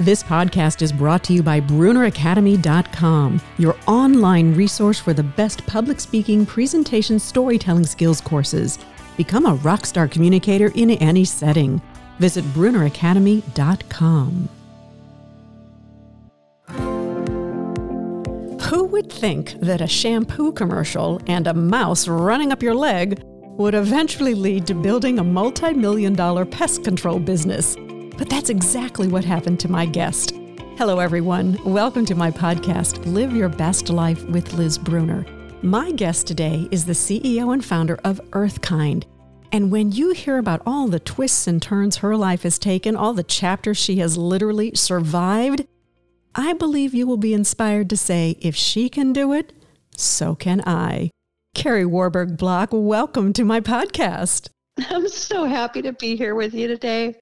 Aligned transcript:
This 0.00 0.24
podcast 0.24 0.82
is 0.82 0.92
brought 0.92 1.22
to 1.24 1.32
you 1.32 1.40
by 1.40 1.60
BrunerAcademy.com, 1.60 3.40
your 3.58 3.76
online 3.86 4.52
resource 4.52 4.98
for 4.98 5.12
the 5.12 5.22
best 5.22 5.64
public 5.68 6.00
speaking, 6.00 6.44
presentation, 6.44 7.20
storytelling 7.20 7.86
skills 7.86 8.20
courses. 8.20 8.80
Become 9.16 9.46
a 9.46 9.56
rockstar 9.58 10.10
communicator 10.10 10.72
in 10.74 10.90
any 10.90 11.24
setting. 11.24 11.80
Visit 12.18 12.44
BrunerAcademy.com. 12.46 14.48
Who 18.62 18.84
would 18.86 19.12
think 19.12 19.52
that 19.60 19.80
a 19.80 19.86
shampoo 19.86 20.50
commercial 20.50 21.20
and 21.28 21.46
a 21.46 21.54
mouse 21.54 22.08
running 22.08 22.50
up 22.50 22.64
your 22.64 22.74
leg 22.74 23.22
would 23.58 23.76
eventually 23.76 24.34
lead 24.34 24.66
to 24.66 24.74
building 24.74 25.20
a 25.20 25.24
multi 25.24 25.72
million 25.72 26.14
dollar 26.14 26.44
pest 26.44 26.82
control 26.82 27.20
business? 27.20 27.76
But 28.16 28.30
that's 28.30 28.48
exactly 28.48 29.08
what 29.08 29.24
happened 29.24 29.58
to 29.60 29.70
my 29.70 29.86
guest. 29.86 30.34
Hello, 30.76 31.00
everyone. 31.00 31.58
Welcome 31.64 32.06
to 32.06 32.14
my 32.14 32.30
podcast, 32.30 33.04
Live 33.12 33.34
Your 33.34 33.48
Best 33.48 33.88
Life 33.88 34.24
with 34.26 34.52
Liz 34.52 34.78
Bruner. 34.78 35.26
My 35.62 35.90
guest 35.90 36.28
today 36.28 36.68
is 36.70 36.84
the 36.84 36.92
CEO 36.92 37.52
and 37.52 37.64
founder 37.64 37.98
of 38.04 38.20
Earthkind. 38.30 39.04
And 39.50 39.72
when 39.72 39.90
you 39.90 40.12
hear 40.12 40.38
about 40.38 40.62
all 40.64 40.86
the 40.86 41.00
twists 41.00 41.48
and 41.48 41.60
turns 41.60 41.96
her 41.96 42.16
life 42.16 42.44
has 42.44 42.58
taken, 42.58 42.94
all 42.94 43.14
the 43.14 43.24
chapters 43.24 43.78
she 43.78 43.96
has 43.96 44.16
literally 44.16 44.72
survived, 44.76 45.66
I 46.36 46.52
believe 46.52 46.94
you 46.94 47.08
will 47.08 47.16
be 47.16 47.34
inspired 47.34 47.90
to 47.90 47.96
say, 47.96 48.36
if 48.40 48.54
she 48.54 48.88
can 48.88 49.12
do 49.12 49.32
it, 49.32 49.52
so 49.96 50.36
can 50.36 50.62
I. 50.66 51.10
Kari 51.54 51.84
Warberg 51.84 52.36
Block, 52.36 52.68
welcome 52.72 53.32
to 53.32 53.44
my 53.44 53.60
podcast. 53.60 54.50
I'm 54.90 55.08
so 55.08 55.46
happy 55.46 55.82
to 55.82 55.92
be 55.92 56.16
here 56.16 56.36
with 56.36 56.54
you 56.54 56.68
today. 56.68 57.16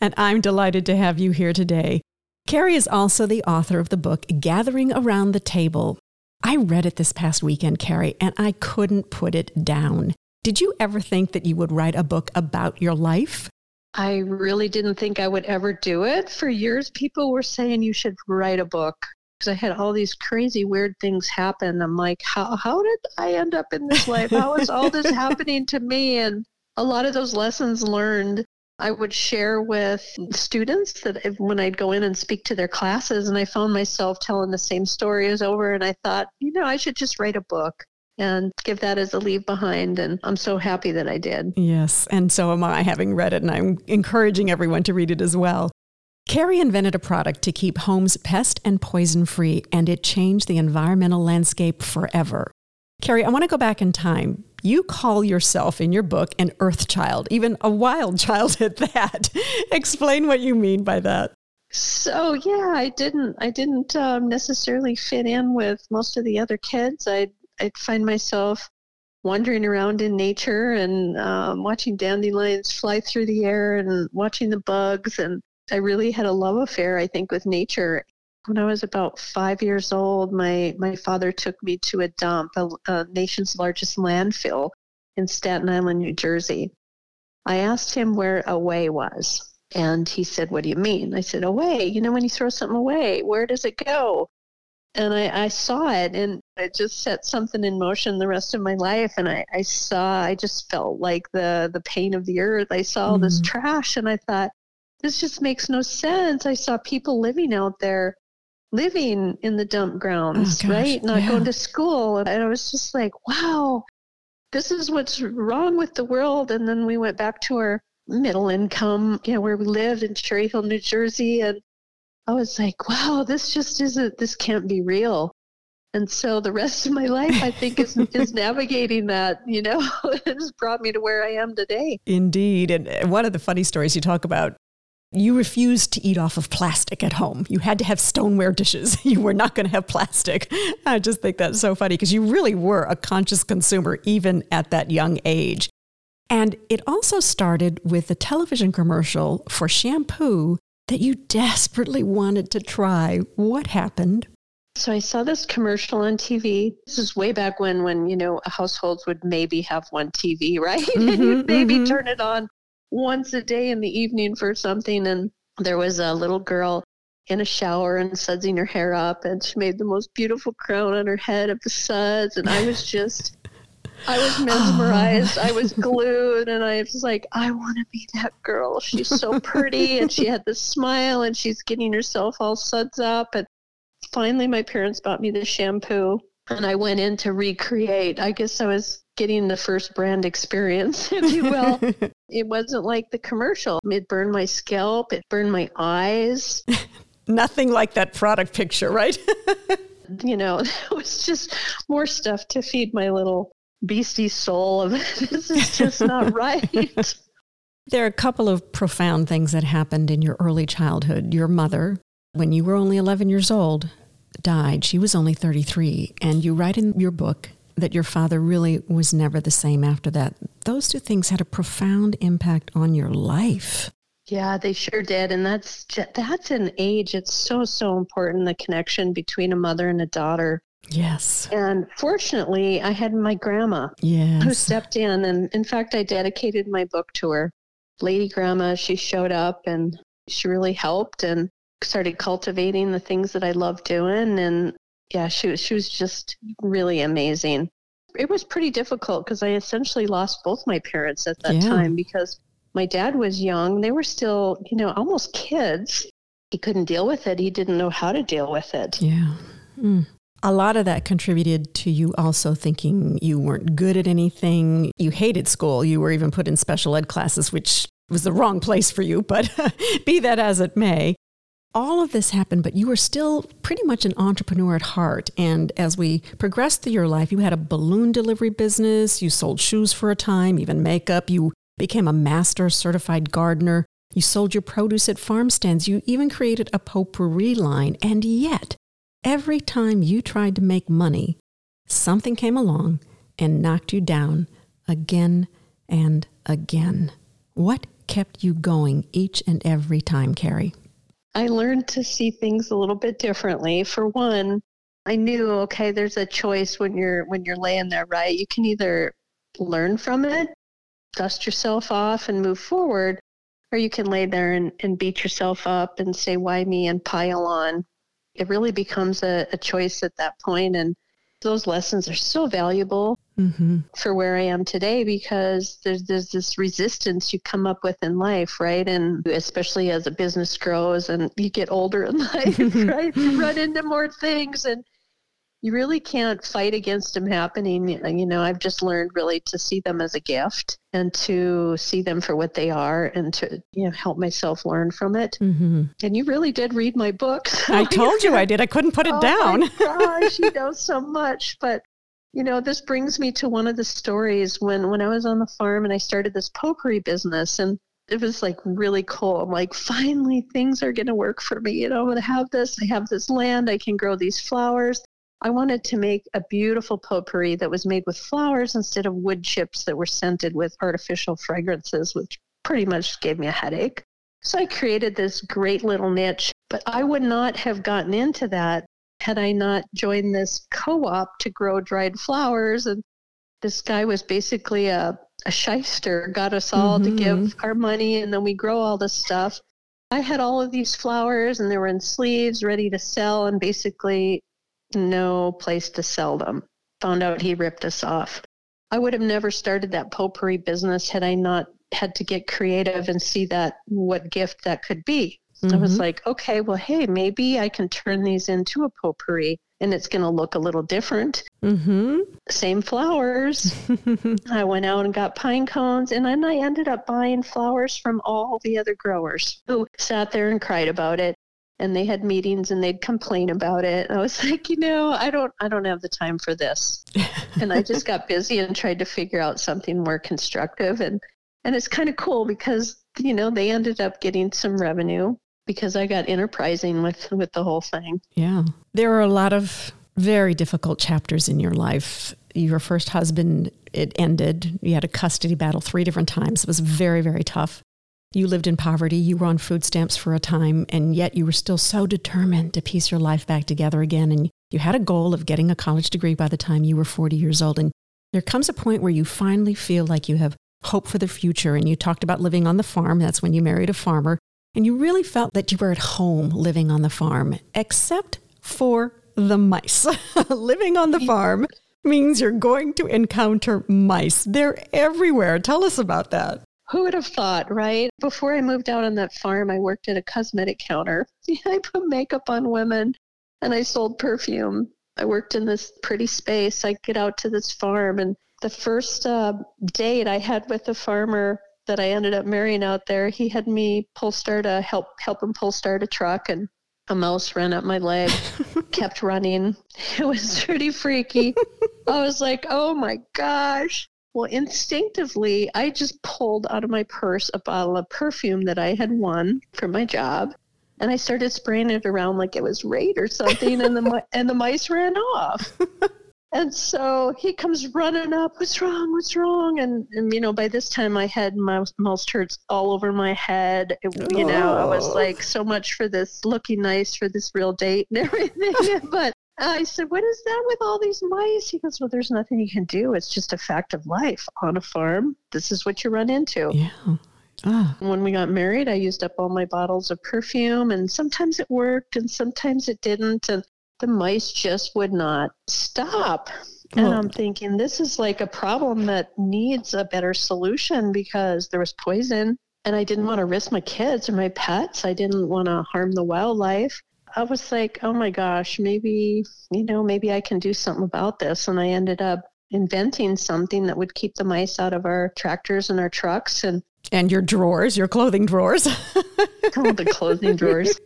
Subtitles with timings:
[0.00, 2.02] And I'm delighted to have you here today.
[2.46, 5.98] Kari is also the author of the book Gathering Around the Table.
[6.42, 10.14] I read it this past weekend, Kari, and I couldn't put it down.
[10.44, 13.50] Did you ever think that you would write a book about your life?
[13.94, 16.28] I really didn't think I would ever do it.
[16.28, 18.94] For years, people were saying you should write a book
[19.38, 21.82] because I had all these crazy, weird things happen.
[21.82, 24.30] I'm like, how, how did I end up in this life?
[24.30, 26.18] How is all this happening to me?
[26.18, 26.44] And
[26.76, 28.44] a lot of those lessons learned,
[28.78, 32.68] I would share with students that if, when I'd go in and speak to their
[32.68, 36.64] classes, and I found myself telling the same stories over, and I thought, you know,
[36.64, 37.84] I should just write a book
[38.18, 39.98] and give that as a leave behind.
[39.98, 41.52] And I'm so happy that I did.
[41.56, 45.20] Yes, and so am I, having read it, and I'm encouraging everyone to read it
[45.20, 45.70] as well.
[46.28, 50.58] Carrie invented a product to keep homes pest and poison free, and it changed the
[50.58, 52.50] environmental landscape forever.
[53.02, 54.44] Kari, I want to go back in time.
[54.62, 59.28] You call yourself in your book an earth child, even a wild child at that.
[59.70, 61.32] Explain what you mean by that.
[61.70, 66.56] So yeah, I didn't I didn't um, necessarily fit in with most of the other
[66.56, 67.06] kids.
[67.06, 68.70] I'd I'd find myself
[69.26, 74.60] wandering around in nature and um, watching dandelions fly through the air and watching the
[74.60, 75.18] bugs.
[75.18, 78.04] And I really had a love affair, I think, with nature.
[78.46, 82.52] When I was about five years old, my, my father took me to a dump,
[82.56, 84.70] a, a nation's largest landfill
[85.16, 86.70] in Staten Island, New Jersey.
[87.44, 89.52] I asked him where away was.
[89.74, 91.12] And he said, What do you mean?
[91.14, 91.84] I said, Away.
[91.86, 94.28] You know, when you throw something away, where does it go?
[94.96, 98.62] and I, I, saw it and it just set something in motion the rest of
[98.62, 102.40] my life and I, I saw I just felt like the the pain of the
[102.40, 102.68] earth.
[102.70, 104.50] I saw all mm this trash and I thought,
[105.02, 106.46] this just makes no sense.
[106.46, 108.16] I saw people living out there
[108.76, 111.02] living in the dump grounds, oh, right?
[111.02, 111.30] Not yeah.
[111.30, 112.18] going to school.
[112.18, 113.84] And I was just like, wow,
[114.52, 116.50] this is what's wrong with the world.
[116.50, 120.14] And then we went back to our middle income, you know, where we lived in
[120.14, 121.40] Cherry Hill, New Jersey.
[121.40, 121.60] And
[122.26, 125.32] I was like, wow, this just isn't, this can't be real.
[125.94, 129.80] And so the rest of my life, I think, is, is navigating that, you know,
[130.04, 131.98] it has brought me to where I am today.
[132.06, 132.70] Indeed.
[132.70, 134.56] And uh, one of the funny stories you talk about,
[135.20, 137.46] you refused to eat off of plastic at home.
[137.48, 138.98] You had to have stoneware dishes.
[139.06, 140.52] You were not going to have plastic.
[140.84, 144.70] I just think that's so funny because you really were a conscious consumer even at
[144.72, 145.70] that young age.
[146.28, 152.60] And it also started with a television commercial for shampoo that you desperately wanted to
[152.60, 153.18] try.
[153.36, 154.26] What happened?
[154.76, 156.74] So I saw this commercial on TV.
[156.86, 160.80] This is way back when, when you know, households would maybe have one TV, right?
[160.80, 161.84] Mm-hmm, and you'd maybe mm-hmm.
[161.84, 162.48] turn it on
[162.90, 165.06] once a day in the evening for something.
[165.06, 166.84] And there was a little girl
[167.28, 170.94] in a shower and sudsing her hair up, and she made the most beautiful crown
[170.94, 172.36] on her head of the suds.
[172.36, 173.36] And I was just
[174.06, 175.38] I was mesmerized.
[175.38, 178.80] I was glued, and I was like, I want to be that girl.
[178.80, 183.34] She's so pretty, and she had this smile, and she's getting herself all suds up.
[183.34, 183.46] And
[184.12, 188.20] finally, my parents bought me the shampoo, and I went in to recreate.
[188.20, 191.80] I guess I was getting the first brand experience, if you will.
[192.28, 193.80] it wasn't like the commercial.
[193.84, 195.12] It burned my scalp.
[195.12, 196.64] It burned my eyes.
[197.28, 199.18] Nothing like that product picture, right?
[200.22, 201.56] you know, it was just
[201.88, 203.52] more stuff to feed my little
[203.84, 206.70] beastie soul of this is just not right.
[207.88, 211.34] There are a couple of profound things that happened in your early childhood.
[211.34, 211.98] Your mother,
[212.32, 213.90] when you were only 11 years old,
[214.42, 214.84] died.
[214.84, 216.14] She was only 33.
[216.20, 220.10] And you write in your book that your father really was never the same after
[220.10, 220.34] that.
[220.64, 223.90] Those two things had a profound impact on your life.
[224.26, 227.14] Yeah, they sure did, and that's that's an age.
[227.14, 230.62] It's so so important the connection between a mother and a daughter.
[230.90, 231.48] Yes.
[231.52, 234.42] And fortunately, I had my grandma yes.
[234.42, 235.24] who stepped in.
[235.24, 237.50] And in fact, I dedicated my book to her.
[238.00, 241.24] Lady Grandma, she showed up and she really helped.
[241.24, 241.50] And
[241.82, 244.38] started cultivating the things that I love doing.
[244.38, 244.74] And
[245.12, 247.68] yeah, she was, she was just really amazing.
[248.18, 251.68] It was pretty difficult because I essentially lost both my parents at that Yeah.
[251.68, 252.40] time because
[252.74, 253.80] my dad was young.
[253.80, 256.06] They were still, you know, almost kids.
[256.50, 257.38] He couldn't deal with it.
[257.38, 259.00] He didn't know how to deal with it.
[259.00, 259.34] Yeah.
[259.78, 260.06] Mm.
[260.42, 264.92] A lot of that contributed to you also thinking you weren't good at anything.
[264.96, 265.84] You hated school.
[265.84, 269.22] You were even put in special ed classes, which was the wrong place for you,
[269.22, 269.50] but
[270.06, 271.16] be that as it may.
[271.76, 275.28] All of this happened, but you were still pretty much an entrepreneur at heart.
[275.36, 279.60] And as we progressed through your life, you had a balloon delivery business, you sold
[279.60, 283.84] shoes for a time, even makeup, you became a master certified gardener,
[284.14, 287.98] you sold your produce at farm stands, you even created a potpourri line.
[288.00, 288.74] And yet,
[289.22, 291.36] every time you tried to make money,
[291.86, 293.00] something came along
[293.38, 294.48] and knocked you down
[294.88, 295.46] again
[295.90, 297.12] and again.
[297.52, 300.72] What kept you going each and every time, Kari?
[301.36, 303.84] I learned to see things a little bit differently.
[303.84, 304.62] For one,
[305.04, 308.34] I knew okay, there's a choice when you're when you're laying there, right?
[308.34, 309.12] You can either
[309.58, 310.48] learn from it,
[311.14, 313.20] dust yourself off and move forward,
[313.70, 317.04] or you can lay there and, and beat yourself up and say, why me and
[317.04, 317.84] pile on.
[318.34, 320.96] It really becomes a, a choice at that point and
[321.42, 323.80] those lessons are so valuable Mm-hmm.
[323.98, 328.18] for where I am today because there's there's this resistance you come up with in
[328.18, 328.88] life, right?
[328.88, 333.14] And especially as a business grows and you get older in life, right?
[333.14, 334.82] You run into more things and
[335.62, 337.88] you really can't fight against them happening.
[337.88, 342.02] You know, I've just learned really to see them as a gift and to see
[342.02, 345.36] them for what they are and to, you know, help myself learn from it.
[345.40, 345.84] Mm-hmm.
[346.02, 347.68] And you really did read my books.
[347.70, 348.60] I told you I did.
[348.60, 349.60] I couldn't put it Oh down.
[349.60, 351.56] my gosh, you know so much.
[351.60, 351.82] But
[352.32, 355.38] you know, this brings me to one of the stories when when I was on
[355.38, 357.78] the farm and I started this potpourri business and
[358.08, 359.40] it was like really cool.
[359.40, 361.72] I'm like, finally things are gonna work for me.
[361.72, 365.02] You know, I'm gonna have this, I have this land, I can grow these flowers.
[365.42, 369.44] I wanted to make a beautiful potpourri that was made with flowers instead of wood
[369.44, 374.02] chips that were scented with artificial fragrances, which pretty much gave me a headache.
[374.42, 378.86] So I created this great little niche, but I would not have gotten into that
[379.20, 382.86] had I not joined this co-op to grow dried flowers.
[382.86, 383.02] And
[383.62, 387.16] this guy was basically a, a shyster, got us all to mm-hmm.
[387.16, 389.60] give our money and then we grow all this stuff.
[390.10, 393.58] I had all of these flowers and they were in sleeves ready to sell and
[393.58, 394.42] basically
[394.94, 396.62] no place to sell them.
[397.00, 398.42] Found out he ripped us off.
[398.90, 403.08] I would have never started that potpourri business had I not had to get creative
[403.08, 405.38] and see that what gift that could be.
[405.72, 406.00] I was Mhm.
[406.00, 410.22] like, okay, well, hey, maybe I can turn these into a potpourri and it's going
[410.22, 411.42] to look a little different.
[411.62, 412.20] Mm-hmm.
[412.50, 413.74] Same flowers.
[414.50, 418.20] I went out and got pine cones and then I ended up buying flowers from
[418.24, 421.35] all the other growers who sat there and cried about it.
[421.78, 424.08] And they had meetings and they'd complain about it.
[424.08, 427.04] And I was like, you know, I don't I don't have the time for this.
[427.60, 431.20] and I just got busy and tried to figure out something more constructive and
[431.64, 435.34] and it's kind of cool because you know they ended up getting some revenue
[435.66, 438.20] because I got enterprising with with the whole thing.
[438.34, 438.64] Yeah.
[438.94, 442.34] There are a lot of very difficult chapters in your life.
[442.54, 444.78] Your first husband, it ended.
[444.80, 446.62] You had a custody battle three different times.
[446.62, 447.82] It was very, very tough.
[448.32, 449.16] You lived in poverty.
[449.16, 452.74] You were on food stamps for a time, and yet you were still so determined
[452.74, 454.32] to piece your life back together again.
[454.32, 457.04] And you had a goal of getting a college degree by the time you were
[457.04, 457.78] 40 years old.
[457.78, 457.92] And
[458.32, 461.76] there comes a point where you finally feel like you have hope for the future.
[461.76, 463.18] And you talked about living on the farm.
[463.18, 464.38] That's when you married a farmer.
[464.74, 469.14] And you really felt that you were at home living on the farm, except for
[469.34, 470.06] the mice.
[470.50, 471.66] living on the farm
[472.04, 474.44] means you're going to encounter mice.
[474.44, 475.58] They're everywhere.
[475.58, 476.62] Tell us about that.
[476.90, 478.10] Who would have thought, right?
[478.20, 481.26] Before I moved out on that farm, I worked at a cosmetic counter.
[481.66, 483.14] I put makeup on women
[483.62, 484.90] and I sold perfume.
[485.16, 486.84] I worked in this pretty space.
[486.84, 489.54] I get out to this farm, and the first uh,
[489.92, 493.66] date I had with the farmer that I ended up marrying out there, he had
[493.66, 496.68] me pull start a help help him pull start a truck, and
[497.08, 498.30] a mouse ran up my leg,
[498.90, 499.76] kept running.
[500.18, 501.54] It was pretty freaky.
[502.06, 504.08] I was like, oh my gosh.
[504.36, 508.92] Well, instinctively, I just pulled out of my purse a bottle of perfume that I
[508.92, 510.54] had won for my job,
[511.00, 514.46] and I started spraying it around like it was raid or something, and the and
[514.46, 515.72] the mice ran off.
[516.52, 518.52] And so he comes running up.
[518.58, 519.10] What's wrong?
[519.12, 519.80] What's wrong?
[519.80, 523.32] And, and you know, by this time I had mouse, mouse turds all over my
[523.32, 523.96] head.
[524.02, 525.14] It- you know, I was Oh.
[525.14, 529.00] like, so much for this looking nice for this real date and everything.
[529.10, 531.68] but I said, what is that with all these mice?
[531.70, 533.14] He goes, well, there's nothing you can do.
[533.14, 535.36] It's just a fact of life on a farm.
[535.50, 536.70] This is what you run into.
[536.74, 537.16] Yeah.
[537.64, 537.96] Ah.
[538.00, 541.70] When we got married, I used up all my bottles of perfume, and sometimes it
[541.70, 543.48] worked and sometimes it didn't.
[543.48, 543.64] And
[544.00, 546.50] the mice just would not stop.
[546.92, 551.68] And Well- I'm thinking, this is like a problem that needs a better solution because
[551.68, 555.06] there was poison, and I didn't want to risk my kids or my pets.
[555.06, 557.00] I didn't want to harm the wildlife.
[557.36, 561.38] I was like, oh my gosh, maybe, you know, maybe I can do something about
[561.38, 561.68] this.
[561.68, 562.40] And I ended up
[562.70, 566.82] inventing something that would keep the mice out of our tractors and our trucks and
[567.12, 568.86] And your drawers, your clothing drawers.
[568.86, 570.98] all the clothing drawers.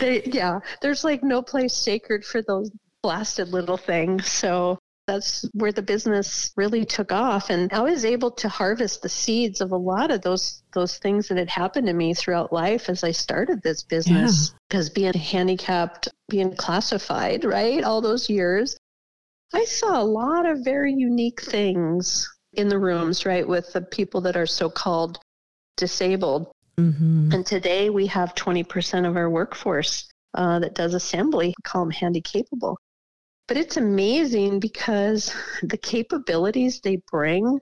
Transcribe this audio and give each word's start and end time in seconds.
They, 0.00 0.22
yeah, 0.24 0.60
there's 0.80 1.04
like 1.04 1.22
no 1.22 1.42
place 1.42 1.74
sacred 1.74 2.24
for 2.24 2.42
those 2.42 2.70
blasted 3.02 3.48
little 3.48 3.76
things. 3.76 4.26
So 4.28 4.78
that's 5.06 5.48
where 5.54 5.72
the 5.72 5.82
business 5.82 6.52
really 6.56 6.84
took 6.84 7.12
off. 7.12 7.50
And 7.50 7.72
I 7.72 7.80
was 7.80 8.04
able 8.04 8.30
to 8.32 8.48
harvest 8.48 9.02
the 9.02 9.08
seeds 9.08 9.60
of 9.60 9.72
a 9.72 9.76
lot 9.76 10.10
of 10.10 10.22
those 10.22 10.62
those 10.74 10.98
things 10.98 11.28
that 11.28 11.38
had 11.38 11.48
happened 11.48 11.86
to 11.86 11.92
me 11.92 12.12
throughout 12.12 12.52
life 12.52 12.88
as 12.88 13.04
I 13.04 13.12
started 13.12 13.62
this 13.62 13.82
business. 13.82 14.54
Because 14.68 14.90
being 14.90 15.14
handicapped 15.14 16.08
being 16.28 16.54
classified 16.56 17.44
right 17.44 17.84
all 17.84 18.00
those 18.00 18.28
years 18.28 18.76
I 19.54 19.64
saw 19.64 20.00
a 20.00 20.02
lot 20.02 20.44
of 20.44 20.64
very 20.64 20.92
unique 20.92 21.40
things 21.40 22.28
in 22.54 22.68
the 22.68 22.78
rooms 22.78 23.24
right 23.24 23.46
with 23.46 23.72
the 23.72 23.82
people 23.82 24.20
that 24.22 24.36
are 24.36 24.46
so 24.46 24.68
called 24.68 25.20
disabled. 25.76 26.50
Hmm 26.76 27.32
and 27.32 27.44
today 27.46 27.90
we 27.90 28.06
have 28.06 28.34
20% 28.34 29.08
of 29.08 29.16
our 29.16 29.30
workforce 29.30 30.08
uh, 30.34 30.58
that 30.58 30.74
does 30.74 30.94
assembly, 30.94 31.48
we 31.48 31.62
call 31.64 31.82
them 31.82 31.90
handy 31.90 32.20
capable. 32.20 32.78
But 33.48 33.56
it's 33.56 33.76
amazing 33.76 34.60
because 34.60 35.32
the 35.62 35.78
capabilities 35.78 36.80
they 36.80 37.00
bring 37.10 37.60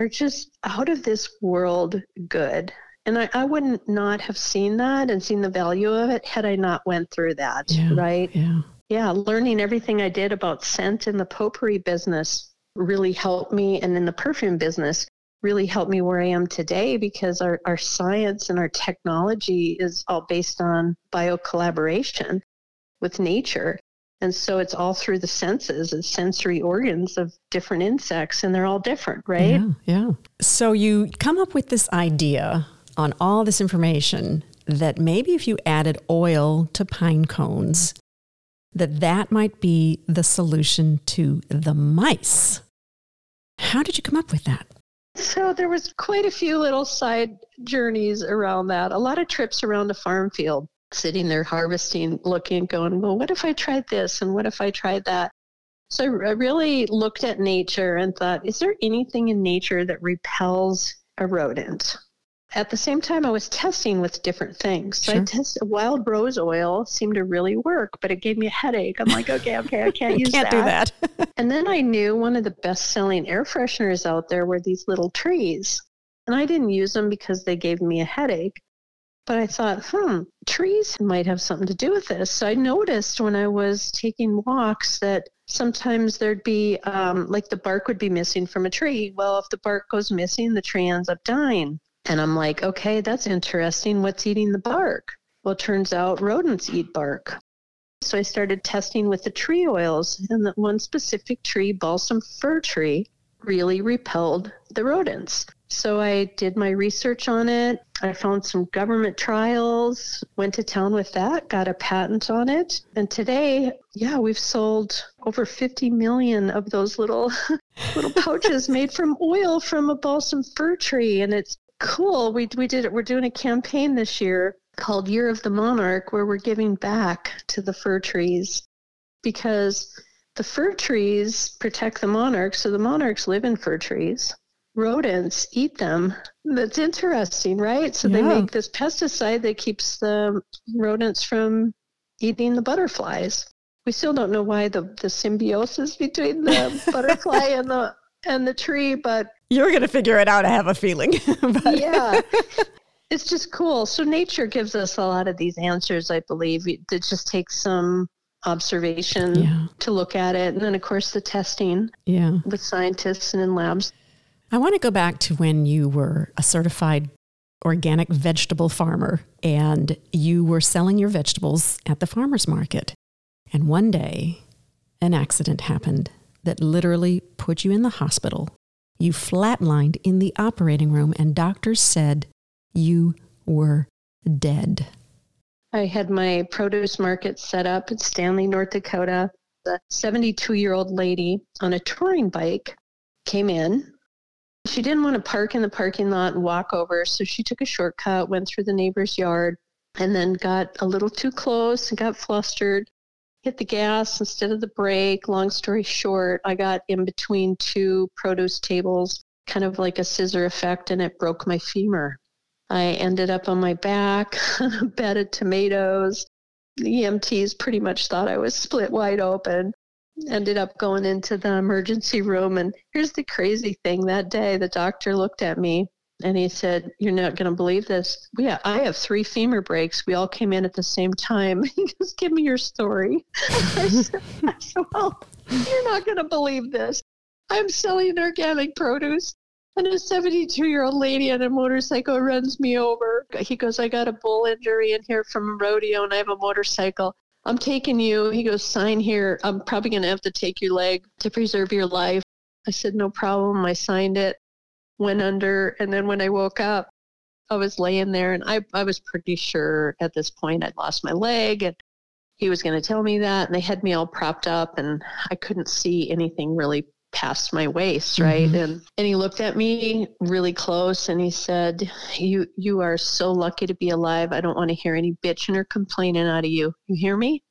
are 0.00 0.08
just 0.08 0.50
out 0.64 0.88
of 0.88 1.02
this 1.02 1.28
world 1.42 2.00
good. 2.28 2.72
And 3.04 3.18
I, 3.18 3.28
I 3.32 3.44
wouldn't 3.44 3.88
not 3.88 4.20
have 4.20 4.36
seen 4.36 4.76
that 4.78 5.10
and 5.10 5.22
seen 5.22 5.40
the 5.40 5.50
value 5.50 5.92
of 5.92 6.10
it 6.10 6.24
had 6.24 6.44
I 6.44 6.56
not 6.56 6.82
went 6.86 7.10
through 7.10 7.34
that, 7.36 7.70
Yeah. 7.70 7.94
right? 7.94 8.30
Yeah. 8.34 8.60
Yeah, 8.90 9.10
learning 9.10 9.60
everything 9.60 10.00
I 10.00 10.08
did 10.08 10.32
about 10.32 10.64
scent 10.64 11.08
in 11.08 11.18
the 11.18 11.26
potpourri 11.26 11.78
business 11.78 12.54
really 12.74 13.12
helped 13.12 13.52
me, 13.52 13.80
and 13.82 13.94
in 13.94 14.06
the 14.06 14.12
perfume 14.12 14.56
business 14.56 15.06
really 15.42 15.66
helped 15.66 15.90
me 15.90 16.00
where 16.00 16.20
I 16.20 16.26
am 16.28 16.46
today 16.46 16.96
because 16.96 17.40
our, 17.42 17.60
our 17.66 17.76
science 17.76 18.48
and 18.48 18.58
our 18.58 18.68
technology 18.68 19.76
is 19.78 20.04
all 20.08 20.22
based 20.28 20.60
on 20.60 20.96
bio 21.10 21.36
collaboration 21.36 22.40
with 23.00 23.20
nature. 23.20 23.78
And 24.20 24.34
so 24.34 24.58
it's 24.58 24.74
all 24.74 24.94
through 24.94 25.20
the 25.20 25.28
senses 25.28 25.92
and 25.92 26.04
sensory 26.04 26.60
organs 26.60 27.16
of 27.16 27.34
different 27.50 27.84
insects, 27.84 28.42
and 28.42 28.54
they're 28.54 28.66
all 28.66 28.80
different, 28.80 29.24
right? 29.28 29.60
Yeah, 29.60 29.68
yeah. 29.84 30.10
So 30.40 30.72
you 30.72 31.10
come 31.18 31.38
up 31.38 31.54
with 31.54 31.68
this 31.68 31.88
idea 31.92 32.66
on 32.96 33.14
all 33.20 33.44
this 33.44 33.60
information 33.60 34.42
that 34.66 34.98
maybe 34.98 35.34
if 35.34 35.46
you 35.46 35.56
added 35.64 35.98
oil 36.10 36.66
to 36.72 36.84
pine 36.84 37.26
cones, 37.26 37.94
that 38.72 39.00
that 39.00 39.30
might 39.30 39.60
be 39.60 40.00
the 40.06 40.24
solution 40.24 41.00
to 41.06 41.40
the 41.48 41.74
mice. 41.74 42.60
How 43.58 43.82
did 43.82 43.96
you 43.96 44.02
come 44.02 44.16
up 44.18 44.32
with 44.32 44.44
that? 44.44 44.66
So 45.14 45.52
there 45.52 45.68
was 45.68 45.92
quite 45.96 46.26
a 46.26 46.30
few 46.30 46.58
little 46.58 46.84
side 46.84 47.38
journeys 47.64 48.22
around 48.22 48.68
that. 48.68 48.92
A 48.92 48.98
lot 48.98 49.18
of 49.18 49.26
trips 49.26 49.64
around 49.64 49.90
a 49.90 49.94
farm 49.94 50.30
field, 50.30 50.68
sitting 50.92 51.28
there 51.28 51.42
harvesting, 51.42 52.18
looking, 52.24 52.66
going, 52.66 53.00
well, 53.00 53.18
what 53.18 53.30
if 53.30 53.44
I 53.44 53.52
tried 53.52 53.88
this 53.88 54.22
and 54.22 54.34
what 54.34 54.46
if 54.46 54.60
I 54.60 54.70
tried 54.70 55.04
that? 55.04 55.32
So 55.90 56.04
I 56.04 56.30
really 56.30 56.86
looked 56.86 57.24
at 57.24 57.40
nature 57.40 57.96
and 57.96 58.14
thought, 58.14 58.46
is 58.46 58.58
there 58.58 58.74
anything 58.82 59.28
in 59.28 59.42
nature 59.42 59.84
that 59.84 60.02
repels 60.02 60.94
a 61.16 61.26
rodent? 61.26 61.96
At 62.54 62.70
the 62.70 62.76
same 62.76 63.02
time, 63.02 63.26
I 63.26 63.30
was 63.30 63.48
testing 63.50 64.00
with 64.00 64.22
different 64.22 64.56
things. 64.56 64.98
So 64.98 65.12
I 65.12 65.24
tested 65.24 65.68
wild 65.68 66.06
rose 66.06 66.38
oil, 66.38 66.86
seemed 66.86 67.14
to 67.16 67.24
really 67.24 67.58
work, 67.58 67.98
but 68.00 68.10
it 68.10 68.22
gave 68.22 68.38
me 68.38 68.46
a 68.46 68.50
headache. 68.50 69.00
I'm 69.00 69.08
like, 69.08 69.28
okay, 69.28 69.58
okay, 69.58 69.82
I 69.82 69.90
can't 69.90 70.18
use 70.18 70.30
Can't 70.30 70.50
do 70.50 70.62
that. 70.62 70.90
and 71.36 71.50
then 71.50 71.68
I 71.68 71.82
knew 71.82 72.16
one 72.16 72.36
of 72.36 72.44
the 72.44 72.56
best 72.62 72.90
selling 72.90 73.28
air 73.28 73.44
fresheners 73.44 74.06
out 74.06 74.28
there 74.30 74.46
were 74.46 74.60
these 74.60 74.86
little 74.88 75.10
trees. 75.10 75.82
And 76.26 76.34
I 76.34 76.46
didn't 76.46 76.70
use 76.70 76.94
them 76.94 77.10
because 77.10 77.44
they 77.44 77.56
gave 77.56 77.82
me 77.82 78.00
a 78.00 78.06
headache. 78.06 78.62
But 79.28 79.36
I 79.36 79.46
thought, 79.46 79.84
hmm, 79.84 80.22
trees 80.46 80.98
might 81.00 81.26
have 81.26 81.42
something 81.42 81.66
to 81.66 81.74
do 81.74 81.90
with 81.90 82.08
this. 82.08 82.30
So 82.30 82.46
I 82.46 82.54
noticed 82.54 83.20
when 83.20 83.36
I 83.36 83.46
was 83.46 83.90
taking 83.90 84.42
walks 84.46 84.98
that 85.00 85.28
sometimes 85.46 86.16
there'd 86.16 86.42
be 86.44 86.78
um, 86.84 87.26
like 87.26 87.50
the 87.50 87.58
bark 87.58 87.88
would 87.88 87.98
be 87.98 88.08
missing 88.08 88.46
from 88.46 88.64
a 88.64 88.70
tree. 88.70 89.12
Well, 89.14 89.38
if 89.38 89.44
the 89.50 89.58
bark 89.58 89.90
goes 89.90 90.10
missing, 90.10 90.54
the 90.54 90.62
tree 90.62 90.88
ends 90.88 91.10
up 91.10 91.22
dying. 91.24 91.78
And 92.06 92.22
I'm 92.22 92.34
like, 92.34 92.62
okay, 92.62 93.02
that's 93.02 93.26
interesting. 93.26 94.00
What's 94.00 94.26
eating 94.26 94.50
the 94.50 94.60
bark? 94.60 95.12
Well, 95.44 95.52
it 95.52 95.58
turns 95.58 95.92
out 95.92 96.22
rodents 96.22 96.70
eat 96.70 96.90
bark. 96.94 97.38
So 98.00 98.16
I 98.16 98.22
started 98.22 98.64
testing 98.64 99.10
with 99.10 99.24
the 99.24 99.30
tree 99.30 99.68
oils, 99.68 100.26
and 100.30 100.46
that 100.46 100.56
one 100.56 100.78
specific 100.78 101.42
tree, 101.42 101.72
balsam 101.72 102.22
fir 102.22 102.62
tree, 102.62 103.10
really 103.44 103.82
repelled 103.82 104.50
the 104.70 104.84
rodents. 104.84 105.44
So 105.70 106.00
I 106.00 106.24
did 106.36 106.56
my 106.56 106.70
research 106.70 107.28
on 107.28 107.48
it. 107.48 107.80
I 108.00 108.14
found 108.14 108.44
some 108.44 108.64
government 108.72 109.18
trials, 109.18 110.24
went 110.36 110.54
to 110.54 110.62
town 110.62 110.94
with 110.94 111.12
that, 111.12 111.48
got 111.48 111.68
a 111.68 111.74
patent 111.74 112.30
on 112.30 112.48
it. 112.48 112.80
And 112.96 113.10
today, 113.10 113.72
yeah, 113.94 114.18
we've 114.18 114.38
sold 114.38 115.04
over 115.26 115.44
50 115.44 115.90
million 115.90 116.48
of 116.48 116.70
those 116.70 116.98
little 116.98 117.30
little 117.94 118.12
pouches 118.12 118.68
made 118.78 118.92
from 118.92 119.16
oil 119.20 119.60
from 119.60 119.90
a 119.90 119.94
balsam 119.94 120.42
fir 120.42 120.76
tree 120.76 121.20
and 121.20 121.34
it's 121.34 121.58
cool. 121.80 122.32
We 122.32 122.48
we 122.56 122.66
did 122.66 122.84
it. 122.84 122.92
We're 122.92 123.02
doing 123.02 123.24
a 123.24 123.30
campaign 123.30 123.94
this 123.94 124.20
year 124.20 124.56
called 124.76 125.08
Year 125.08 125.28
of 125.28 125.42
the 125.42 125.50
Monarch 125.50 126.12
where 126.12 126.24
we're 126.24 126.38
giving 126.38 126.76
back 126.76 127.42
to 127.48 127.60
the 127.60 127.74
fir 127.74 128.00
trees 128.00 128.62
because 129.22 129.94
the 130.36 130.44
fir 130.44 130.72
trees 130.72 131.56
protect 131.60 132.00
the 132.00 132.06
monarchs, 132.06 132.60
so 132.60 132.70
the 132.70 132.78
monarchs 132.78 133.28
live 133.28 133.44
in 133.44 133.56
fir 133.56 133.76
trees. 133.76 134.34
Rodents 134.78 135.48
eat 135.52 135.76
them. 135.76 136.14
That's 136.44 136.78
interesting, 136.78 137.58
right? 137.58 137.94
So 137.96 138.06
they 138.06 138.22
make 138.22 138.52
this 138.52 138.68
pesticide 138.70 139.42
that 139.42 139.58
keeps 139.58 139.98
the 139.98 140.40
rodents 140.76 141.24
from 141.24 141.74
eating 142.20 142.54
the 142.54 142.62
butterflies. 142.62 143.44
We 143.86 143.92
still 143.92 144.12
don't 144.12 144.30
know 144.30 144.44
why 144.44 144.68
the, 144.68 144.94
the 145.00 145.10
symbiosis 145.10 145.96
between 145.96 146.44
the 146.44 146.80
butterfly 146.92 147.46
and 147.58 147.68
the 147.68 147.94
and 148.26 148.46
the 148.46 148.54
tree, 148.54 148.94
but 148.94 149.26
You're 149.50 149.70
going 149.70 149.82
to 149.82 149.88
figure 149.88 150.18
it 150.18 150.28
out, 150.28 150.44
I 150.44 150.50
have 150.50 150.66
a 150.68 150.74
feeling. 150.74 151.12
Yeah 151.66 152.20
it's 153.10 153.24
just 153.24 153.50
cool 153.52 153.86
so 153.86 154.04
nature 154.04 154.46
gives 154.46 154.74
us 154.74 154.98
a 154.98 155.02
lot 155.06 155.28
of 155.28 155.36
these 155.38 155.56
answers 155.56 156.10
i 156.10 156.20
believe 156.28 156.68
it 156.68 156.80
it 156.92 157.02
just 157.02 157.26
takes 157.26 157.62
some 157.62 158.06
observation 158.44 159.34
Yeah. 159.42 159.66
to 159.78 159.90
look 159.92 160.14
at 160.14 160.34
it 160.34 160.52
and 160.54 160.60
then 160.62 160.74
of 160.74 160.82
course 160.82 161.10
the 161.12 161.20
testing 161.20 161.88
Yeah. 162.04 162.38
with 162.44 162.60
scientists 162.60 163.32
and 163.32 163.42
in 163.42 163.54
labs 163.54 163.92
I 164.50 164.58
want 164.58 164.74
to 164.74 164.78
go 164.78 164.90
back 164.90 165.18
to 165.20 165.34
when 165.34 165.66
you 165.66 165.88
were 165.88 166.32
a 166.36 166.42
certified 166.42 167.10
organic 167.64 168.08
vegetable 168.08 168.68
farmer 168.68 169.20
and 169.42 169.96
you 170.12 170.44
were 170.44 170.60
selling 170.60 170.96
your 170.96 171.08
vegetables 171.10 171.78
at 171.86 172.00
the 172.00 172.06
farmer's 172.06 172.48
market. 172.48 172.94
And 173.52 173.68
one 173.68 173.90
day, 173.90 174.38
an 175.00 175.12
accident 175.12 175.62
happened 175.62 176.10
that 176.44 176.62
literally 176.62 177.20
put 177.36 177.64
you 177.64 177.72
in 177.72 177.82
the 177.82 177.88
hospital. 177.90 178.48
You 178.98 179.12
flatlined 179.12 179.96
in 180.02 180.18
the 180.18 180.34
operating 180.38 180.92
room, 180.92 181.14
and 181.18 181.34
doctors 181.34 181.80
said 181.80 182.26
you 182.72 183.14
were 183.46 183.86
dead. 184.38 184.86
i 185.72 185.86
had 185.86 186.10
my 186.10 186.46
produce 186.50 186.98
market 186.98 187.38
set 187.38 187.66
up 187.66 187.90
in 187.90 187.96
stanley 187.98 188.46
north 188.46 188.70
dakota 188.70 189.30
the 189.64 189.78
72 189.90 190.52
year 190.52 190.74
old 190.74 190.90
lady 190.90 191.38
on 191.62 191.72
a 191.72 191.78
touring 191.78 192.28
bike 192.28 192.76
came 193.24 193.48
in 193.48 193.90
she 194.68 194.82
didn't 194.82 195.02
want 195.02 195.14
to 195.14 195.22
park 195.22 195.54
in 195.54 195.62
the 195.62 195.68
parking 195.68 196.10
lot 196.10 196.34
and 196.34 196.42
walk 196.42 196.72
over 196.72 197.04
so 197.04 197.24
she 197.24 197.42
took 197.42 197.60
a 197.60 197.66
shortcut 197.66 198.28
went 198.28 198.46
through 198.46 198.64
the 198.64 198.72
neighbor's 198.72 199.16
yard 199.16 199.56
and 199.98 200.14
then 200.14 200.34
got 200.34 200.76
a 200.80 200.86
little 200.86 201.10
too 201.10 201.30
close 201.30 201.90
and 201.90 201.98
got 201.98 202.16
flustered 202.16 202.88
hit 203.42 203.56
the 203.56 203.64
gas 203.64 204.20
instead 204.20 204.50
of 204.50 204.60
the 204.60 204.70
brake. 204.76 205.28
Long 205.28 205.50
story 205.50 205.82
short 205.82 206.40
i 206.44 206.54
got 206.54 206.82
in 206.88 207.04
between 207.04 207.56
two 207.56 208.08
produce 208.16 208.60
tables 208.60 209.24
kind 209.46 209.64
of 209.64 209.78
like 209.78 209.98
a 209.98 210.04
scissor 210.04 210.44
effect 210.44 210.90
and 210.90 211.00
it 211.00 211.18
broke 211.18 211.46
my 211.46 211.58
femur. 211.58 212.18
I 212.68 212.82
ended 213.00 213.30
up 213.30 213.48
on 213.48 213.58
my 213.58 213.74
back 213.74 214.36
on 214.60 214.74
a 214.82 214.84
bed 214.84 215.16
of 215.16 215.30
tomatoes. 215.30 216.26
The 216.76 217.04
emts 217.04 217.58
pretty 217.58 217.80
much 217.80 218.08
thought 218.08 218.28
i 218.28 218.38
was 218.38 218.54
split 218.54 218.90
wide 218.90 219.20
open 219.20 219.72
ended 220.28 220.56
up 220.56 220.76
going 220.78 221.04
into 221.04 221.36
the 221.36 221.52
emergency 221.54 222.22
room 222.22 222.58
and 222.58 222.74
here's 222.92 223.12
the 223.12 223.24
crazy 223.24 223.78
thing 223.84 224.04
that 224.04 224.30
day 224.30 224.56
the 224.56 224.68
doctor 224.68 225.14
looked 225.14 225.42
at 225.42 225.58
me 225.58 225.86
And 226.24 226.36
he 226.36 226.48
said, 226.48 226.90
You're 226.98 227.12
not 227.12 227.36
going 227.36 227.50
to 227.50 227.56
believe 227.56 227.86
this. 227.86 228.28
Yeah, 228.36 228.58
I 228.64 228.80
have 228.80 228.96
three 228.96 229.22
femur 229.22 229.62
breaks. 229.62 230.04
We 230.06 230.14
all 230.14 230.26
came 230.26 230.52
in 230.52 230.64
at 230.64 230.74
the 230.74 230.82
same 230.82 231.12
time. 231.12 231.62
He 231.76 231.86
goes, 231.98 232.14
Give 232.14 232.32
me 232.32 232.42
your 232.42 232.58
story. 232.58 233.24
I 233.50 233.88
said, 233.88 234.84
Well, 234.92 235.20
you're 235.48 235.84
not 235.84 236.04
going 236.04 236.16
to 236.18 236.24
believe 236.24 236.72
this. 236.72 237.02
I'm 237.50 237.68
selling 237.68 238.18
organic 238.18 238.74
produce. 238.74 239.34
And 239.76 239.86
a 239.86 239.98
72 239.98 240.66
year 240.66 240.82
old 240.82 240.96
lady 240.96 241.30
on 241.30 241.42
a 241.42 241.48
motorcycle 241.48 242.20
runs 242.20 242.58
me 242.58 242.78
over. 242.78 243.26
He 243.38 243.54
goes, 243.54 243.78
I 243.78 243.86
got 243.86 244.08
a 244.08 244.12
bull 244.12 244.46
injury 244.46 244.92
in 244.92 245.02
here 245.06 245.22
from 245.22 245.48
a 245.48 245.52
rodeo 245.52 246.02
and 246.02 246.12
I 246.12 246.16
have 246.16 246.28
a 246.28 246.36
motorcycle. 246.36 247.14
I'm 247.48 247.56
taking 247.56 247.98
you. 247.98 248.28
He 248.28 248.42
goes, 248.42 248.62
sign 248.62 249.00
here. 249.00 249.40
I'm 249.42 249.62
probably 249.62 249.88
going 249.88 250.02
to 250.02 250.08
have 250.08 250.20
to 250.20 250.30
take 250.30 250.60
your 250.60 250.74
leg 250.74 251.06
to 251.20 251.30
preserve 251.30 251.72
your 251.72 251.86
life. 251.86 252.22
I 252.66 252.70
said, 252.70 252.94
no 252.94 253.08
problem. 253.08 253.64
I 253.64 253.72
signed 253.72 254.18
it, 254.18 254.36
went 254.98 255.22
under. 255.22 255.74
And 255.80 255.90
then 255.90 256.06
when 256.06 256.20
I 256.20 256.28
woke 256.28 256.60
up, 256.60 256.90
I 257.48 257.56
was 257.56 257.78
laying 257.78 258.12
there 258.12 258.34
and 258.34 258.44
I, 258.46 258.60
I 258.74 258.84
was 258.84 259.00
pretty 259.00 259.34
sure 259.34 259.96
at 259.98 260.12
this 260.12 260.28
point 260.28 260.62
I'd 260.62 260.76
lost 260.76 261.04
my 261.04 261.12
leg 261.12 261.62
and 261.62 261.74
he 262.36 262.50
was 262.50 262.62
going 262.62 262.78
to 262.78 262.86
tell 262.86 263.02
me 263.02 263.18
that. 263.20 263.48
And 263.48 263.54
they 263.54 263.60
had 263.60 263.82
me 263.82 263.94
all 263.94 264.06
propped 264.06 264.46
up 264.46 264.76
and 264.76 265.02
I 265.30 265.34
couldn't 265.34 265.70
see 265.70 266.10
anything 266.10 266.54
really 266.54 266.84
past 267.12 267.52
my 267.52 267.66
waist 267.66 268.18
right? 268.18 268.46
Mm-hmm. 268.46 268.54
and 268.54 268.82
and 268.96 269.06
he 269.06 269.16
looked 269.16 269.40
at 269.40 269.56
me 269.56 270.08
really 270.20 270.52
close 270.52 271.08
and 271.08 271.20
he 271.20 271.30
said 271.30 271.90
you 272.16 272.46
you 272.56 272.80
are 272.80 272.98
so 272.98 273.32
lucky 273.32 273.66
to 273.66 273.74
be 273.74 273.90
alive. 273.90 274.32
I 274.32 274.40
don't 274.40 274.56
want 274.56 274.68
to 274.70 274.74
hear 274.74 274.94
any 274.94 275.16
bitching 275.24 275.56
or 275.56 275.64
complaining 275.64 276.26
out 276.26 276.44
of 276.44 276.50
you. 276.50 276.72
You 276.86 276.96
hear 276.96 277.16
me? 277.16 277.42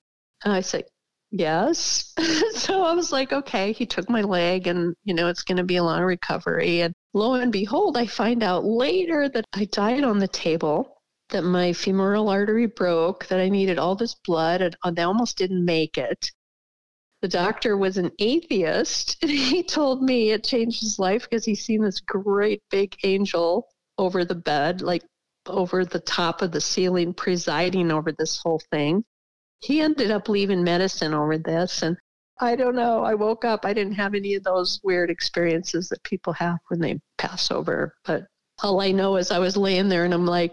And 0.44 0.54
i 0.54 0.62
said 0.62 0.86
yes. 1.32 2.14
So 2.54 2.84
i 2.84 2.94
was 2.94 3.12
like 3.12 3.34
okay. 3.34 3.72
He 3.72 3.86
took 3.86 4.10
my 4.10 4.22
leg 4.22 4.68
and 4.68 4.96
you 5.04 5.14
know 5.14 5.28
it's 5.28 5.44
going 5.44 5.58
to 5.58 5.64
be 5.64 5.78
a 5.78 5.84
long 5.84 6.04
recovery. 6.04 6.82
And 6.82 6.94
lo 7.14 7.34
and 7.34 7.52
behold 7.52 7.98
i 7.98 8.06
find 8.06 8.44
out 8.44 8.64
later 8.64 9.28
that 9.30 9.46
i 9.54 9.66
died 9.66 10.04
on 10.04 10.20
the 10.20 10.28
table 10.28 10.98
that 11.30 11.42
my 11.42 11.74
femoral 11.74 12.30
artery 12.30 12.68
broke 12.68 13.28
that 13.28 13.40
i 13.40 13.50
needed 13.50 13.80
all 13.80 13.96
this 13.96 14.16
blood 14.26 14.62
and 14.62 14.76
uh, 14.84 14.92
they 14.92 15.02
almost 15.02 15.38
didn't 15.38 15.66
make 15.66 15.98
it 15.98 16.32
the 17.21 17.27
doctor 17.27 17.77
was 17.77 17.97
an 17.97 18.12
atheist. 18.19 19.17
And 19.21 19.31
he 19.31 19.63
told 19.77 20.03
me 20.03 20.31
it 20.31 20.43
changed 20.43 20.81
his 20.81 21.00
life 21.00 21.24
because 21.24 21.45
he's 21.45 21.65
seen 21.65 21.81
this 21.81 22.00
great 22.00 22.62
big 22.69 22.95
angel 23.03 23.67
over 23.97 24.25
the 24.25 24.36
bed, 24.36 24.81
like 24.81 25.03
over 25.47 25.86
the 25.86 26.00
top 26.00 26.41
of 26.41 26.51
the 26.51 26.62
ceiling, 26.62 27.13
presiding 27.13 27.91
over 27.91 28.12
this 28.12 28.39
whole 28.39 28.62
thing. 28.71 29.03
He 29.62 29.81
ended 29.81 30.12
up 30.12 30.29
leaving 30.29 30.63
medicine 30.63 31.13
over 31.13 31.38
this. 31.38 31.81
And 31.81 31.97
I 32.39 32.55
don't 32.55 32.75
know. 32.75 33.03
I 33.03 33.15
woke 33.15 33.45
up, 33.45 33.65
I 33.65 33.74
didn't 33.74 33.93
have 33.93 34.13
any 34.13 34.36
of 34.36 34.43
those 34.43 34.79
weird 34.83 35.09
experiences 35.09 35.89
that 35.89 36.03
people 36.03 36.33
have 36.33 36.59
when 36.67 36.79
they 36.79 37.00
pass 37.17 37.50
over. 37.50 37.95
But 38.05 38.27
all 38.62 38.79
I 38.81 38.91
know 38.91 39.15
is 39.15 39.31
I 39.31 39.39
was 39.39 39.57
laying 39.57 39.89
there 39.89 40.05
and 40.05 40.13
I'm 40.13 40.27
like, 40.27 40.51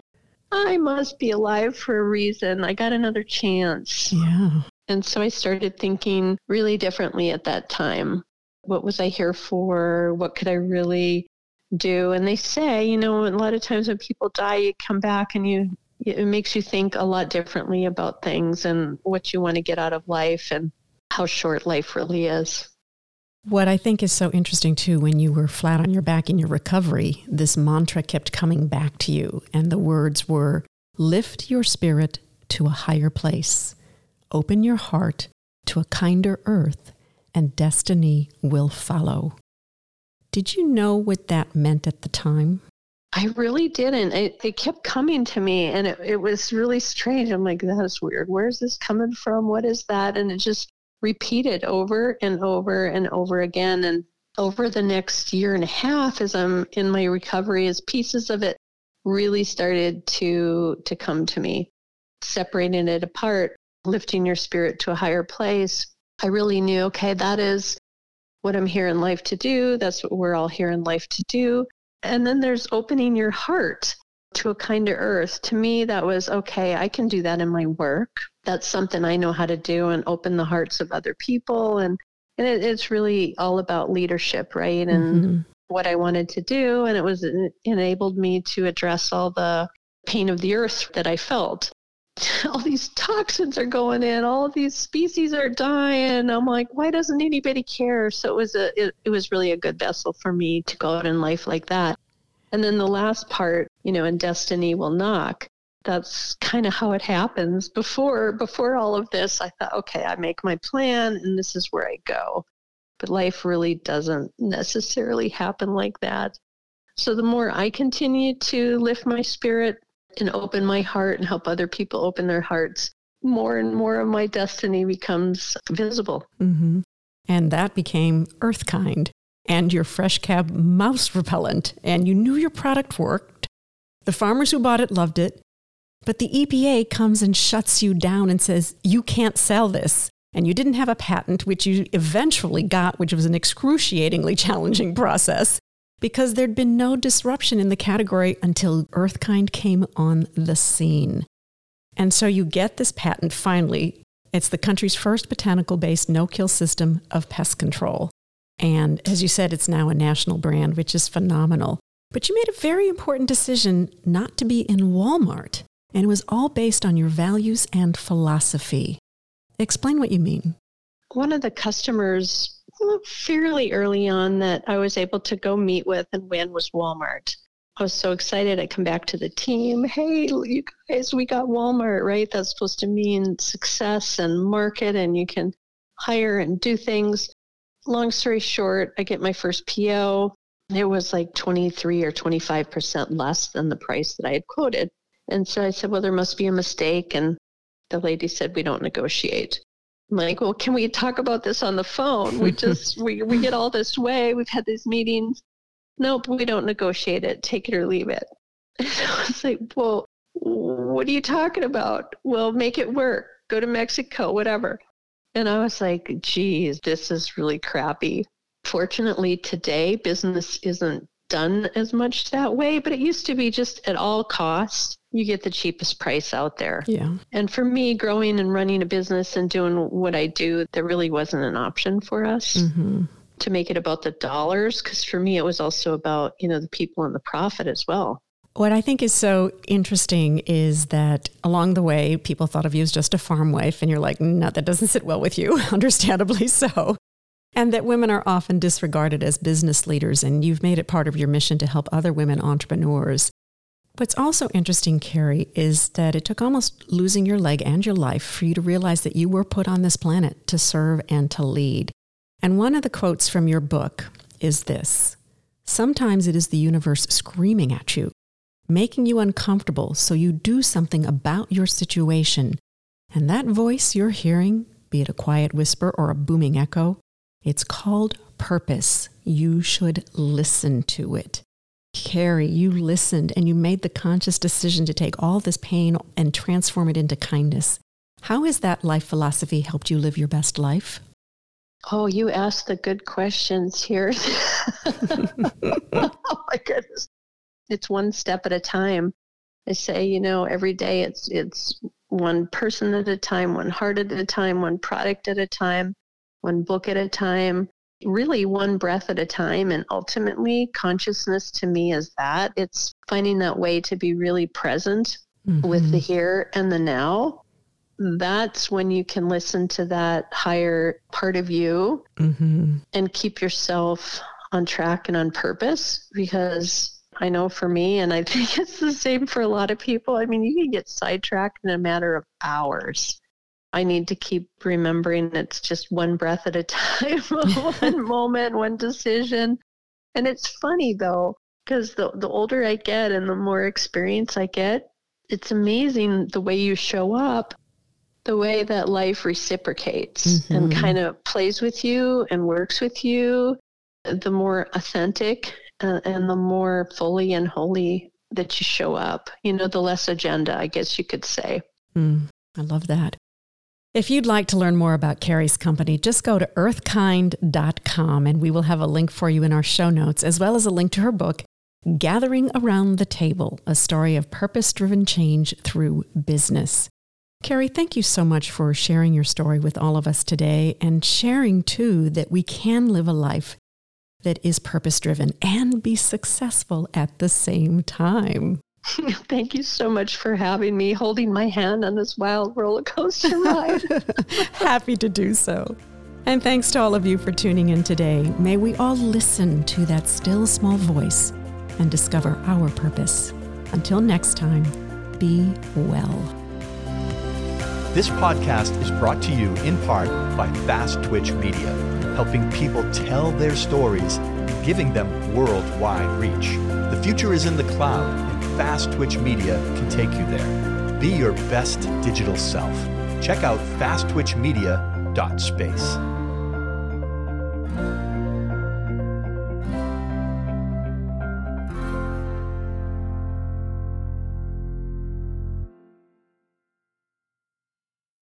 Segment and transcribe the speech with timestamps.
[0.51, 2.63] I must be alive for a reason.
[2.63, 4.11] I got another chance.
[4.11, 4.61] Yeah.
[4.87, 8.23] And so I started thinking really differently at that time.
[8.61, 10.13] What was I here for?
[10.13, 11.27] What could I really
[11.75, 12.11] do?
[12.11, 15.35] And they say, you know, a lot of times when people die, you come back
[15.35, 19.55] and you, it makes you think a lot differently about things and what you want
[19.55, 20.71] to get out of life and
[21.11, 22.67] how short life really is.
[23.47, 26.39] What I think is so interesting too, when you were flat on your back in
[26.39, 29.43] your recovery, this mantra kept coming back to you.
[29.53, 30.65] And the words were
[30.97, 33.74] lift your spirit to a higher place.
[34.35, 35.29] Open your heart
[35.65, 36.91] to a kinder earth,
[37.33, 39.37] and destiny will follow.
[40.33, 42.59] Did you know what that meant at the time?
[43.13, 44.11] I really didn't.
[44.11, 47.31] It, it kept coming to me, and it, it was really strange.
[47.31, 48.27] I'm like, that is weird.
[48.27, 49.47] Where's this coming from?
[49.47, 50.17] What is that?
[50.17, 50.67] And it just
[51.01, 53.85] repeated over and over and over again.
[53.85, 54.03] And
[54.37, 58.43] over the next year and a half, as I'm in my recovery, as pieces of
[58.43, 58.57] it
[59.05, 61.69] really started to to come to me,
[62.21, 65.87] separating it apart lifting your spirit to a higher place,
[66.23, 67.77] I really knew, okay, that is
[68.41, 69.77] what I'm here in life to do.
[69.77, 71.65] That's what we're all here in life to do.
[72.03, 73.95] And then there's opening your heart
[74.35, 75.41] to a kinder earth.
[75.43, 78.11] To me, that was okay, I can do that in my work.
[78.43, 81.79] That's something I know how to do and open the hearts of other people.
[81.79, 81.97] And,
[82.37, 84.87] and it, it's really all about leadership, right?
[84.87, 85.41] And mm-hmm.
[85.69, 86.85] what I wanted to do.
[86.85, 89.67] And it was it enabled me to address all the
[90.05, 91.71] pain of the earth that I felt
[92.45, 96.29] all these toxins are going in all these species are dying.
[96.29, 98.09] I'm like why doesn't anybody care?
[98.09, 100.93] So it was a it, it was really a good vessel for me to go
[100.93, 101.99] out in life like that.
[102.51, 105.49] And then the last part you know and destiny will knock.
[105.83, 107.69] That's kind of how it happens.
[107.69, 111.67] Before before all of this i thought okay i make my plan and this is
[111.71, 112.45] where i go.
[112.99, 116.39] But life really doesn't necessarily happen like that.
[116.95, 119.79] So the more i continue to lift my spirit
[120.19, 122.91] and open my heart and help other people open their hearts,
[123.23, 126.25] more and more of my destiny becomes visible.
[126.39, 126.81] Mm-hmm.
[127.27, 129.09] And that became Earthkind
[129.47, 131.73] and your Fresh Cab mouse repellent.
[131.83, 133.47] And you knew your product worked.
[134.05, 135.41] The farmers who bought it loved it.
[136.05, 140.09] But the EPA comes and shuts you down and says, you can't sell this.
[140.33, 144.93] And you didn't have a patent, which you eventually got, which was an excruciatingly challenging
[144.93, 145.59] process
[145.99, 151.25] because there'd been no disruption in the category until Earthkind came on the scene.
[151.97, 154.01] And so you get this patent finally.
[154.33, 158.11] It's the country's first botanical based no kill system of pest control.
[158.59, 161.79] And as you said, it's now a national brand, which is phenomenal.
[162.11, 166.23] But you made a very important decision not to be in Walmart, and it was
[166.29, 168.99] all based on your values and philosophy.
[169.59, 170.55] Explain what you mean.
[171.13, 172.54] One of the customers
[173.05, 177.35] fairly early on that I was able to go meet with and win was Walmart.
[177.77, 178.57] I was so excited.
[178.57, 179.83] I come back to the team.
[179.83, 182.29] Hey, you guys, we got Walmart, right?
[182.31, 185.53] That's supposed to mean success and market, and you can
[185.99, 187.29] hire and do things.
[187.85, 190.33] Long story short, I get my first PO.
[190.73, 194.89] It was like 23 or 25% less than the price that I had quoted.
[195.27, 197.13] And so I said, Well, there must be a mistake.
[197.13, 197.37] And
[197.89, 199.59] the lady said, We don't negotiate.
[200.11, 202.39] I'm like, well, can we talk about this on the phone?
[202.39, 204.33] We just we we get all this way.
[204.33, 205.41] We've had these meetings.
[205.97, 207.43] nope, we don't negotiate it.
[207.43, 208.25] Take it or leave it.
[208.79, 212.13] And I was like, well, what are you talking about?
[212.23, 213.27] Well, make it work.
[213.49, 214.79] Go to Mexico, whatever.
[215.33, 218.25] And I was like, geez, this is really crappy.
[218.63, 223.87] Fortunately, today business isn't done as much that way, but it used to be just
[223.87, 226.83] at all costs, you get the cheapest price out there.
[226.87, 227.13] Yeah.
[227.31, 231.09] And for me, growing and running a business and doing what I do, there really
[231.09, 233.03] wasn't an option for us Mm-hmm.
[233.39, 234.81] to make it about the dollars.
[234.81, 237.85] Because for me, it was also about, you know, the people and the profit as
[237.87, 238.21] well.
[238.55, 242.83] What I think is so interesting is that along the way, people thought of you
[242.83, 245.59] as just a farm wife, and you're like, no, that doesn't sit well with you,
[245.71, 246.97] understandably so.
[247.53, 251.15] And that women are often disregarded as business leaders, and you've made it part of
[251.15, 253.31] your mission to help other women entrepreneurs.
[253.97, 258.23] What's also interesting, Kari, is that it took almost losing your leg and your life
[258.23, 261.43] for you to realize that you were put on this planet to serve and to
[261.43, 261.91] lead.
[262.41, 264.05] And one of the quotes from your book
[264.39, 265.15] is this
[265.63, 268.11] Sometimes it is the universe screaming at you
[268.67, 272.57] making you uncomfortable so you do something about your situation.
[273.13, 276.99] And that voice you're hearing, be it a quiet whisper or a booming echo,
[277.43, 279.09] it's called purpose.
[279.23, 281.41] You should listen to it.
[281.95, 286.33] Kari, you listened and you made the conscious decision to take all this pain and
[286.33, 287.79] transform it into kindness.
[288.23, 290.99] How has that life philosophy helped you live your best life?
[291.91, 294.11] Oh, you asked the good questions here.
[294.85, 297.07] oh my goodness.
[297.69, 299.13] It's one step at a time.
[299.67, 301.79] I say, you know, every day it's it's
[302.09, 305.95] one person at a time, one heart at a time, one product at a time,
[306.41, 307.69] one book at a time,
[308.05, 309.71] really one breath at a time.
[309.71, 315.17] And ultimately, consciousness to me is that it's finding that way to be really present
[315.61, 317.41] with the here and the now.
[317.99, 322.77] That's when you can listen to that higher part of you Mm-hmm.
[322.93, 324.19] and keep yourself
[324.51, 328.91] on track and on purpose because I know for me, and I think it's the
[328.91, 330.17] same for a lot of people.
[330.17, 333.19] I mean, you can get sidetracked in a matter of hours.
[333.75, 337.19] I need to keep remembering it's just one breath at a time,
[337.81, 339.59] one moment, one decision.
[340.15, 341.35] And it's funny though,
[341.65, 344.87] because the, the older I get and the more experience I get,
[345.29, 347.53] it's amazing the way you show up,
[348.23, 350.81] the way that life reciprocates and Mhm.
[350.81, 353.57] kind of plays with you and works with you.
[354.05, 359.51] The more authentic uh, and the more fully and wholly that you show up, you
[359.51, 361.61] know, the less agenda, I guess you could say.
[361.93, 363.17] Mm, I love that.
[363.95, 368.51] If you'd like to learn more about Kari's company, just go to earthkind.com and we
[368.51, 370.91] will have a link for you in our show notes, as well as a link
[370.91, 371.43] to her book,
[371.97, 376.89] Gathering Around the Table A Story of Purpose Driven Change Through Business.
[377.41, 381.05] Kari, thank you so much for sharing your story with all of us today and
[381.05, 383.55] sharing too that we can live a life
[384.23, 388.59] that is purpose driven and be successful at the same time.
[389.27, 393.35] Thank you so much for having me, holding my hand on this wild roller coaster
[393.39, 393.81] ride.
[394.53, 395.75] Happy to do so.
[396.27, 398.21] And thanks to all of you for tuning in today.
[398.37, 401.31] May we all listen to that still small voice
[401.79, 403.31] and discover our purpose.
[403.73, 404.63] Until next time,
[405.17, 406.19] be well.
[407.93, 411.73] This podcast is brought to you in part by Fast Twitch Media,
[412.15, 414.19] helping people tell their stories,
[414.63, 416.55] giving them worldwide reach.
[416.91, 420.99] The future is in the cloud, and Fast Twitch Media can take you there.
[420.99, 422.73] Be your best digital self.
[423.21, 426.14] Check out fasttwitchmedia.space.